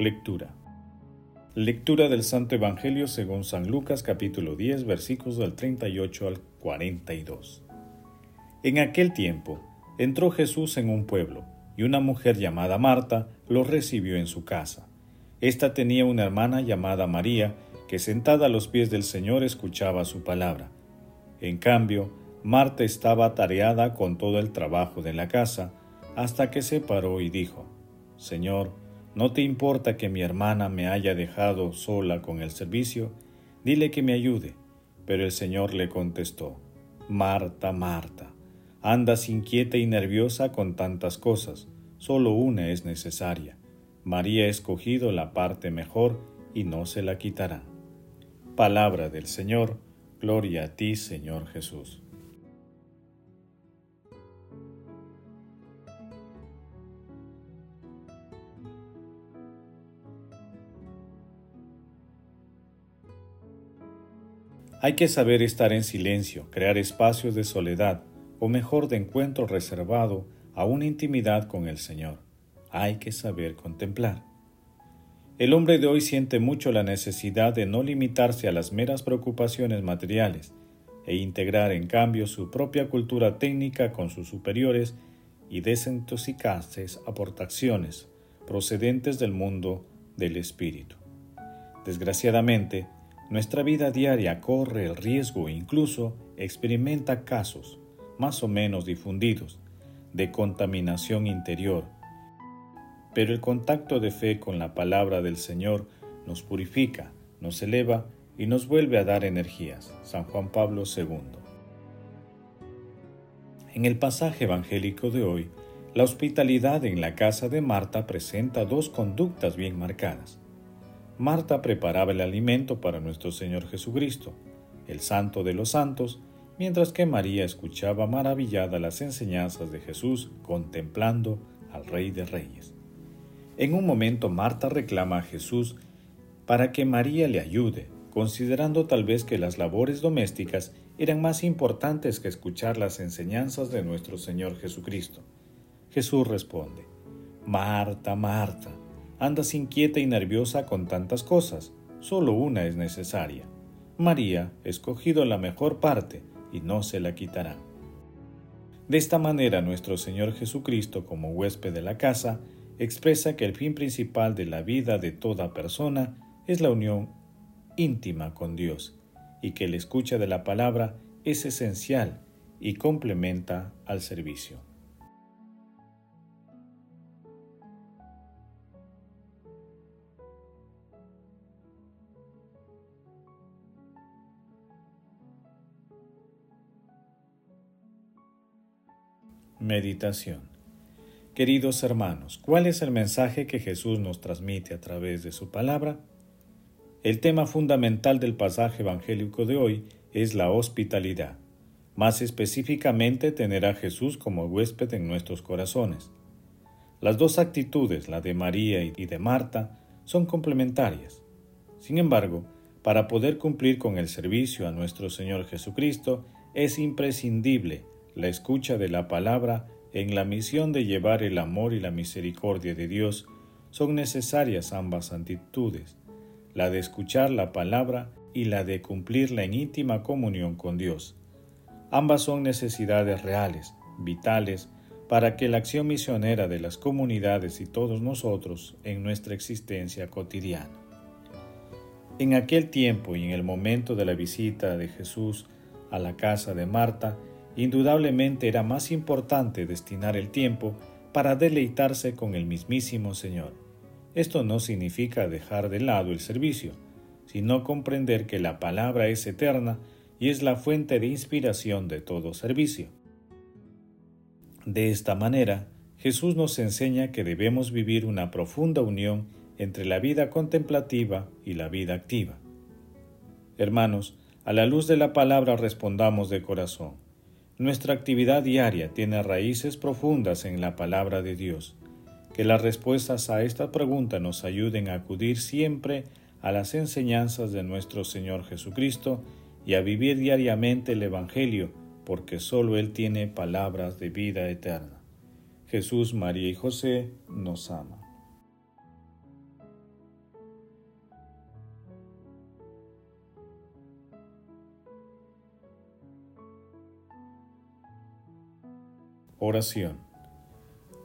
[0.00, 0.54] Lectura.
[1.54, 7.62] Lectura del Santo Evangelio según San Lucas capítulo 10 versículos del 38 al 42.
[8.62, 9.60] En aquel tiempo
[9.98, 11.44] entró Jesús en un pueblo,
[11.76, 14.88] y una mujer llamada Marta lo recibió en su casa.
[15.42, 17.54] Esta tenía una hermana llamada María,
[17.86, 20.70] que sentada a los pies del Señor escuchaba su palabra.
[21.42, 22.10] En cambio,
[22.42, 25.74] Marta estaba atareada con todo el trabajo de la casa,
[26.16, 27.66] hasta que se paró y dijo,
[28.16, 28.79] Señor,
[29.14, 33.12] ¿no te importa que mi hermana me haya dejado sola con el servicio?
[33.64, 34.54] Dile que me ayude.
[35.06, 36.60] Pero el Señor le contestó,
[37.08, 38.30] Marta, Marta
[38.82, 43.58] Andas inquieta y nerviosa con tantas cosas, solo una es necesaria.
[44.04, 46.18] María ha escogido la parte mejor
[46.54, 47.62] y no se la quitará.
[48.56, 49.76] Palabra del Señor,
[50.18, 52.02] gloria a ti Señor Jesús.
[64.82, 68.02] Hay que saber estar en silencio, crear espacios de soledad,
[68.38, 72.20] o mejor de encuentro reservado a una intimidad con el Señor.
[72.70, 74.24] Hay que saber contemplar.
[75.38, 79.82] El hombre de hoy siente mucho la necesidad de no limitarse a las meras preocupaciones
[79.82, 80.54] materiales
[81.06, 84.94] e integrar en cambio su propia cultura técnica con sus superiores
[85.50, 88.08] y desintoxicarse aportaciones
[88.46, 89.84] procedentes del mundo
[90.16, 90.96] del espíritu.
[91.84, 92.86] Desgraciadamente,
[93.30, 97.78] nuestra vida diaria corre el riesgo e incluso experimenta casos
[98.18, 99.58] más o menos difundidos,
[100.12, 101.84] de contaminación interior.
[103.14, 105.88] Pero el contacto de fe con la palabra del Señor
[106.26, 109.94] nos purifica, nos eleva y nos vuelve a dar energías.
[110.02, 111.06] San Juan Pablo II.
[113.72, 115.48] En el pasaje evangélico de hoy,
[115.94, 120.38] la hospitalidad en la casa de Marta presenta dos conductas bien marcadas.
[121.20, 124.32] Marta preparaba el alimento para nuestro Señor Jesucristo,
[124.88, 126.18] el Santo de los Santos,
[126.58, 131.38] mientras que María escuchaba maravillada las enseñanzas de Jesús contemplando
[131.72, 132.72] al Rey de Reyes.
[133.58, 135.76] En un momento Marta reclama a Jesús
[136.46, 142.18] para que María le ayude, considerando tal vez que las labores domésticas eran más importantes
[142.18, 145.20] que escuchar las enseñanzas de nuestro Señor Jesucristo.
[145.90, 146.86] Jesús responde,
[147.44, 148.70] Marta, Marta,
[149.20, 153.44] andas inquieta y nerviosa con tantas cosas, solo una es necesaria.
[153.98, 156.22] María ha escogido la mejor parte,
[156.52, 157.56] y no se la quitará.
[158.88, 162.40] De esta manera nuestro Señor Jesucristo, como huésped de la casa,
[162.78, 166.16] expresa que el fin principal de la vida de toda persona
[166.46, 167.10] es la unión
[167.76, 168.98] íntima con Dios
[169.42, 172.20] y que la escucha de la palabra es esencial
[172.58, 174.69] y complementa al servicio.
[189.60, 190.40] Meditación
[191.34, 196.00] Queridos hermanos, ¿cuál es el mensaje que Jesús nos transmite a través de su palabra?
[197.02, 199.84] El tema fundamental del pasaje evangélico de hoy
[200.14, 201.36] es la hospitalidad,
[201.94, 206.10] más específicamente tener a Jesús como huésped en nuestros corazones.
[207.02, 211.22] Las dos actitudes, la de María y de Marta, son complementarias.
[211.80, 212.46] Sin embargo,
[212.82, 216.24] para poder cumplir con el servicio a nuestro Señor Jesucristo,
[216.54, 221.80] es imprescindible la escucha de la palabra en la misión de llevar el amor y
[221.80, 223.26] la misericordia de Dios,
[223.70, 225.96] son necesarias ambas actitudes,
[226.54, 231.16] la de escuchar la palabra y la de cumplirla en íntima comunión con Dios.
[231.90, 234.68] Ambas son necesidades reales, vitales,
[235.08, 240.70] para que la acción misionera de las comunidades y todos nosotros en nuestra existencia cotidiana.
[242.20, 245.46] En aquel tiempo y en el momento de la visita de Jesús
[245.90, 247.18] a la casa de Marta,
[247.56, 250.74] Indudablemente era más importante destinar el tiempo
[251.12, 253.52] para deleitarse con el mismísimo Señor.
[254.14, 256.72] Esto no significa dejar de lado el servicio,
[257.26, 259.78] sino comprender que la palabra es eterna
[260.18, 262.88] y es la fuente de inspiración de todo servicio.
[264.66, 270.30] De esta manera, Jesús nos enseña que debemos vivir una profunda unión entre la vida
[270.30, 272.38] contemplativa y la vida activa.
[273.58, 276.94] Hermanos, a la luz de la palabra respondamos de corazón.
[277.60, 281.74] Nuestra actividad diaria tiene raíces profundas en la palabra de Dios.
[282.32, 286.04] Que las respuestas a esta pregunta nos ayuden a acudir siempre
[286.40, 289.22] a las enseñanzas de nuestro Señor Jesucristo
[289.66, 291.70] y a vivir diariamente el Evangelio,
[292.06, 294.98] porque sólo Él tiene palabras de vida eterna.
[295.66, 297.99] Jesús, María y José nos ama.
[309.42, 309.96] Oración.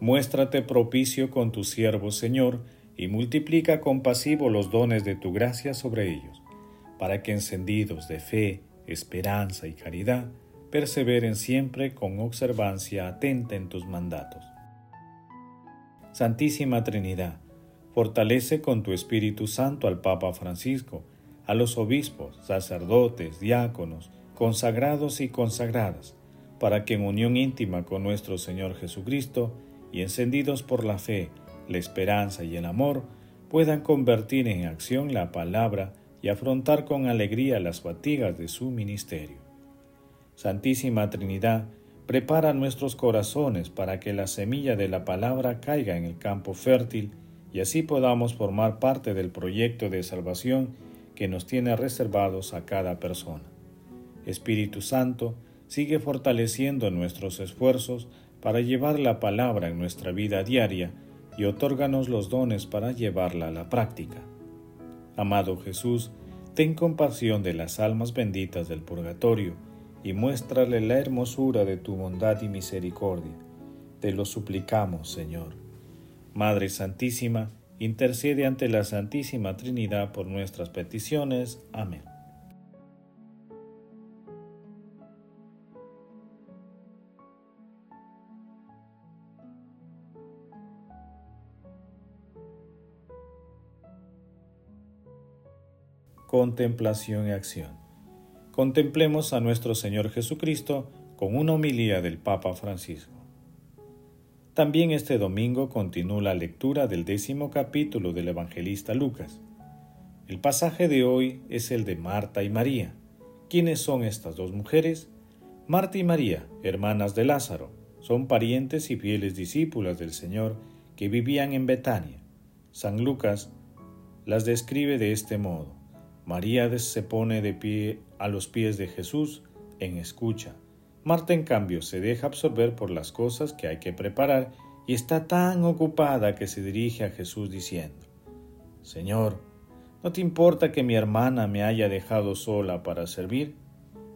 [0.00, 2.64] Muéstrate propicio con tu siervo, Señor,
[2.96, 6.42] y multiplica compasivo los dones de tu gracia sobre ellos,
[6.98, 10.28] para que encendidos de fe, esperanza y caridad,
[10.70, 14.42] perseveren siempre con observancia atenta en tus mandatos.
[16.12, 17.36] Santísima Trinidad,
[17.92, 21.04] fortalece con tu Espíritu Santo al Papa Francisco,
[21.44, 26.16] a los obispos, sacerdotes, diáconos, consagrados y consagradas,
[26.62, 29.52] para que en unión íntima con nuestro Señor Jesucristo
[29.90, 31.28] y encendidos por la fe,
[31.68, 33.02] la esperanza y el amor,
[33.48, 35.92] puedan convertir en acción la palabra
[36.22, 39.38] y afrontar con alegría las fatigas de su ministerio.
[40.36, 41.64] Santísima Trinidad,
[42.06, 47.10] prepara nuestros corazones para que la semilla de la palabra caiga en el campo fértil
[47.52, 50.76] y así podamos formar parte del proyecto de salvación
[51.16, 53.42] que nos tiene reservados a cada persona.
[54.26, 55.34] Espíritu Santo,
[55.72, 58.06] sigue fortaleciendo nuestros esfuerzos
[58.42, 60.92] para llevar la palabra en nuestra vida diaria
[61.38, 64.18] y otórganos los dones para llevarla a la práctica.
[65.16, 66.10] Amado Jesús,
[66.52, 69.54] ten compasión de las almas benditas del purgatorio,
[70.04, 73.32] y muéstrale la hermosura de tu bondad y misericordia.
[74.00, 75.54] Te lo suplicamos, Señor.
[76.34, 81.62] Madre Santísima, intercede ante la Santísima Trinidad por nuestras peticiones.
[81.72, 82.11] Amén.
[96.32, 97.68] Contemplación y acción
[98.52, 103.12] contemplemos a nuestro Señor Jesucristo con una homilía del Papa Francisco.
[104.54, 109.42] También este domingo continúa la lectura del décimo capítulo del evangelista Lucas.
[110.26, 112.94] El pasaje de hoy es el de Marta y María.
[113.50, 115.10] ¿Quiénes son estas dos mujeres?
[115.66, 120.56] Marta y María, hermanas de Lázaro, son parientes y fieles discípulas del Señor
[120.96, 122.22] que vivían en Betania.
[122.70, 123.50] San Lucas
[124.24, 125.81] las describe de este modo.
[126.24, 129.42] María se pone de pie a los pies de Jesús
[129.80, 130.54] en escucha.
[131.04, 134.52] Marta, en cambio, se deja absorber por las cosas que hay que preparar
[134.86, 138.06] y está tan ocupada que se dirige a Jesús diciendo,
[138.82, 139.40] Señor,
[140.04, 143.56] ¿no te importa que mi hermana me haya dejado sola para servir?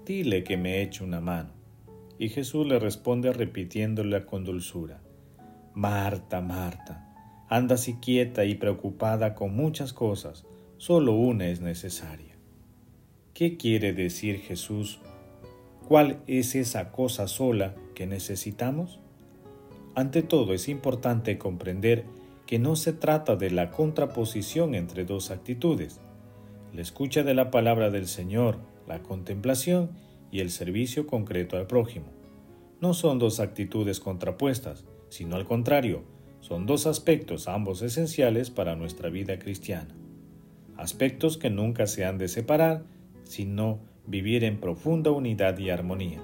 [0.04, 1.50] Dile que me eche una mano.
[2.18, 5.00] Y Jesús le responde repitiéndole con dulzura,
[5.74, 7.12] Marta, Marta,
[7.48, 10.46] andas y quieta y preocupada con muchas cosas,
[10.78, 12.36] solo una es necesaria.
[13.32, 15.00] ¿Qué quiere decir Jesús?
[15.88, 19.00] ¿Cuál es esa cosa sola que necesitamos?
[19.94, 22.04] Ante todo es importante comprender
[22.46, 26.00] que no se trata de la contraposición entre dos actitudes,
[26.74, 29.90] la escucha de la palabra del Señor, la contemplación
[30.30, 32.06] y el servicio concreto al prójimo.
[32.80, 36.04] No son dos actitudes contrapuestas, sino al contrario,
[36.40, 39.94] son dos aspectos ambos esenciales para nuestra vida cristiana
[40.76, 42.84] aspectos que nunca se han de separar,
[43.24, 46.20] sino vivir en profunda unidad y armonía.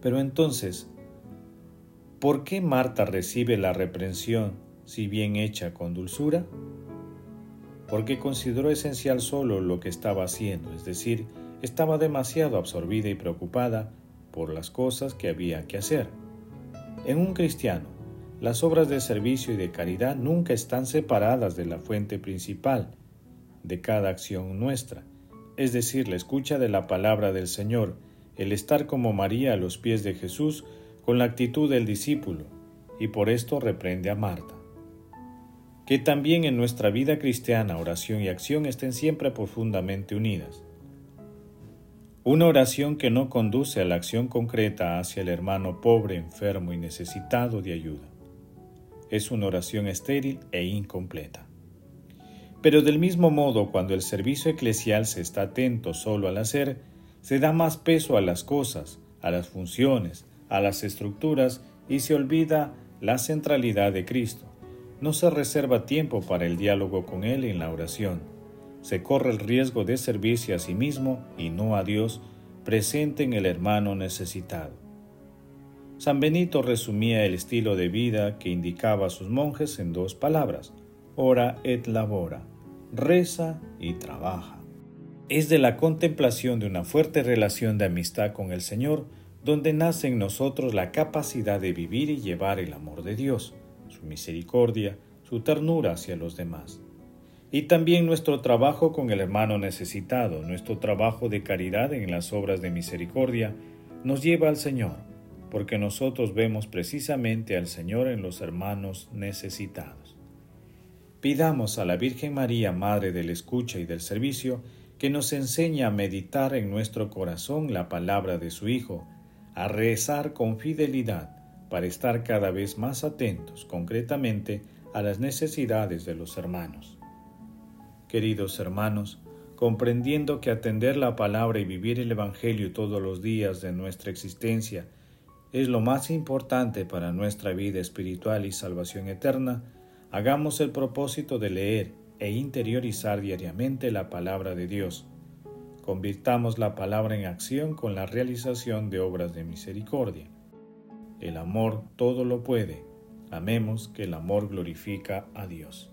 [0.00, 0.88] Pero entonces,
[2.20, 4.52] ¿por qué Marta recibe la reprensión
[4.84, 6.46] si bien hecha con dulzura?
[7.88, 11.26] Porque consideró esencial solo lo que estaba haciendo, es decir,
[11.62, 13.92] estaba demasiado absorbida y preocupada
[14.30, 16.08] por las cosas que había que hacer.
[17.06, 17.88] En un cristiano,
[18.40, 22.90] las obras de servicio y de caridad nunca están separadas de la fuente principal,
[23.66, 25.04] de cada acción nuestra,
[25.56, 27.96] es decir, la escucha de la palabra del Señor,
[28.36, 30.64] el estar como María a los pies de Jesús
[31.04, 32.44] con la actitud del discípulo,
[33.00, 34.54] y por esto reprende a Marta.
[35.86, 40.62] Que también en nuestra vida cristiana oración y acción estén siempre profundamente unidas.
[42.24, 46.76] Una oración que no conduce a la acción concreta hacia el hermano pobre, enfermo y
[46.76, 48.08] necesitado de ayuda.
[49.10, 51.46] Es una oración estéril e incompleta.
[52.62, 56.80] Pero del mismo modo, cuando el servicio eclesial se está atento solo al hacer,
[57.20, 62.14] Se da más peso a las cosas, a las funciones, a las estructuras y se
[62.14, 64.44] olvida la centralidad de Cristo.
[65.00, 68.20] No se reserva tiempo para el diálogo con Él en la oración.
[68.80, 72.20] Se corre el riesgo de servirse a sí mismo y no a Dios
[72.64, 74.72] presente en el hermano necesitado.
[75.98, 80.72] San Benito resumía el estilo de vida que indicaba a sus monjes en dos palabras,
[81.16, 82.42] ora et labora,
[82.92, 84.60] reza y trabaja.
[85.28, 89.06] Es de la contemplación de una fuerte relación de amistad con el Señor
[89.44, 93.54] donde nace en nosotros la capacidad de vivir y llevar el amor de Dios,
[93.88, 96.80] su misericordia, su ternura hacia los demás.
[97.50, 102.60] Y también nuestro trabajo con el hermano necesitado, nuestro trabajo de caridad en las obras
[102.60, 103.54] de misericordia,
[104.04, 104.96] nos lleva al Señor,
[105.50, 110.05] porque nosotros vemos precisamente al Señor en los hermanos necesitados.
[111.20, 114.62] Pidamos a la Virgen María, Madre del Escucha y del Servicio,
[114.98, 119.06] que nos enseñe a meditar en nuestro corazón la palabra de su Hijo,
[119.54, 121.36] a rezar con fidelidad
[121.70, 124.62] para estar cada vez más atentos concretamente
[124.94, 126.98] a las necesidades de los hermanos.
[128.08, 129.18] Queridos hermanos,
[129.56, 134.86] comprendiendo que atender la palabra y vivir el Evangelio todos los días de nuestra existencia
[135.52, 139.62] es lo más importante para nuestra vida espiritual y salvación eterna,
[140.10, 145.06] hagamos el propósito de leer e interiorizar diariamente la palabra de Dios
[145.86, 150.26] Convirtamos la palabra en acción con la realización de obras de misericordia.
[151.20, 152.82] El amor todo lo puede.
[153.30, 155.92] Amemos que el amor glorifica a Dios.